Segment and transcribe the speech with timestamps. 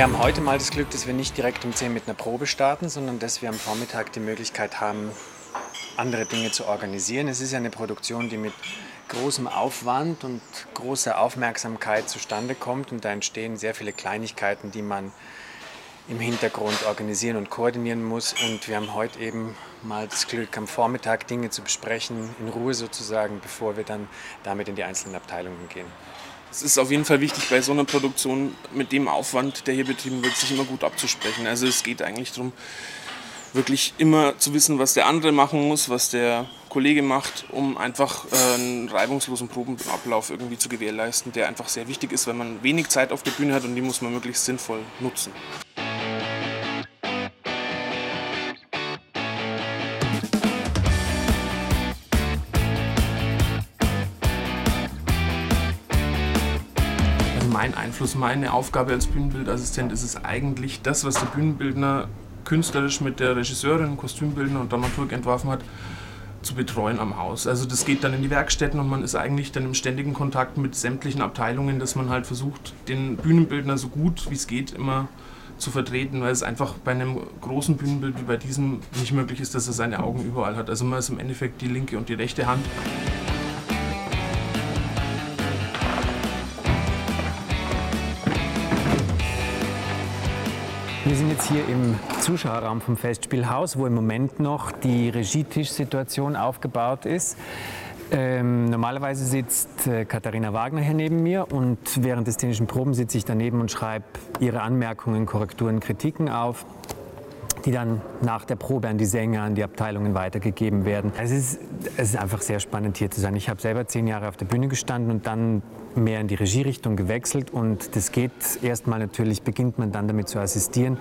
[0.00, 2.46] Wir haben heute mal das Glück, dass wir nicht direkt um 10 mit einer Probe
[2.46, 5.10] starten, sondern dass wir am Vormittag die Möglichkeit haben,
[5.98, 7.28] andere Dinge zu organisieren.
[7.28, 8.54] Es ist ja eine Produktion, die mit
[9.08, 10.40] großem Aufwand und
[10.72, 15.12] großer Aufmerksamkeit zustande kommt und da entstehen sehr viele Kleinigkeiten, die man
[16.08, 18.34] im Hintergrund organisieren und koordinieren muss.
[18.42, 22.72] Und wir haben heute eben mal das Glück, am Vormittag Dinge zu besprechen, in Ruhe
[22.72, 24.08] sozusagen, bevor wir dann
[24.44, 25.84] damit in die einzelnen Abteilungen gehen.
[26.50, 29.84] Es ist auf jeden Fall wichtig, bei so einer Produktion mit dem Aufwand, der hier
[29.84, 31.46] betrieben wird, sich immer gut abzusprechen.
[31.46, 32.52] Also es geht eigentlich darum,
[33.52, 38.26] wirklich immer zu wissen, was der andere machen muss, was der Kollege macht, um einfach
[38.32, 42.88] äh, einen reibungslosen Probenablauf irgendwie zu gewährleisten, der einfach sehr wichtig ist, weil man wenig
[42.88, 45.32] Zeit auf der Bühne hat und die muss man möglichst sinnvoll nutzen.
[57.60, 62.08] Mein Einfluss, meine Aufgabe als Bühnenbildassistent ist es eigentlich, das, was der Bühnenbildner
[62.46, 65.60] künstlerisch mit der Regisseurin, Kostümbildner und Dramaturg entworfen hat,
[66.40, 67.46] zu betreuen am Haus.
[67.46, 70.56] Also das geht dann in die Werkstätten und man ist eigentlich dann im ständigen Kontakt
[70.56, 75.08] mit sämtlichen Abteilungen, dass man halt versucht, den Bühnenbildner so gut wie es geht immer
[75.58, 79.54] zu vertreten, weil es einfach bei einem großen Bühnenbild wie bei diesem nicht möglich ist,
[79.54, 80.70] dass er seine Augen überall hat.
[80.70, 82.64] Also man ist im Endeffekt die linke und die rechte Hand.
[91.02, 97.06] Wir sind jetzt hier im Zuschauerraum vom Festspielhaus, wo im Moment noch die Regietischsituation aufgebaut
[97.06, 97.38] ist.
[98.12, 103.16] Ähm, normalerweise sitzt äh, Katharina Wagner hier neben mir und während des szenischen Proben sitze
[103.16, 104.04] ich daneben und schreibe
[104.40, 106.66] ihre Anmerkungen, Korrekturen, Kritiken auf
[107.64, 111.12] die dann nach der Probe an die Sänger, an die Abteilungen weitergegeben werden.
[111.20, 111.60] Es ist,
[111.96, 113.36] es ist einfach sehr spannend hier zu sein.
[113.36, 115.62] Ich habe selber zehn Jahre auf der Bühne gestanden und dann
[115.94, 118.30] mehr in die Regierichtung gewechselt und das geht
[118.62, 120.98] erstmal natürlich, beginnt man dann damit zu assistieren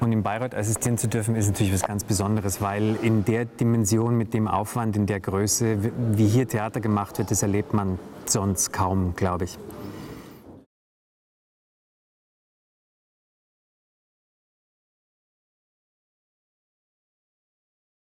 [0.00, 4.16] und im Bayreuth assistieren zu dürfen ist natürlich was ganz Besonderes, weil in der Dimension,
[4.18, 5.78] mit dem Aufwand, in der Größe,
[6.12, 9.58] wie hier Theater gemacht wird, das erlebt man sonst kaum, glaube ich.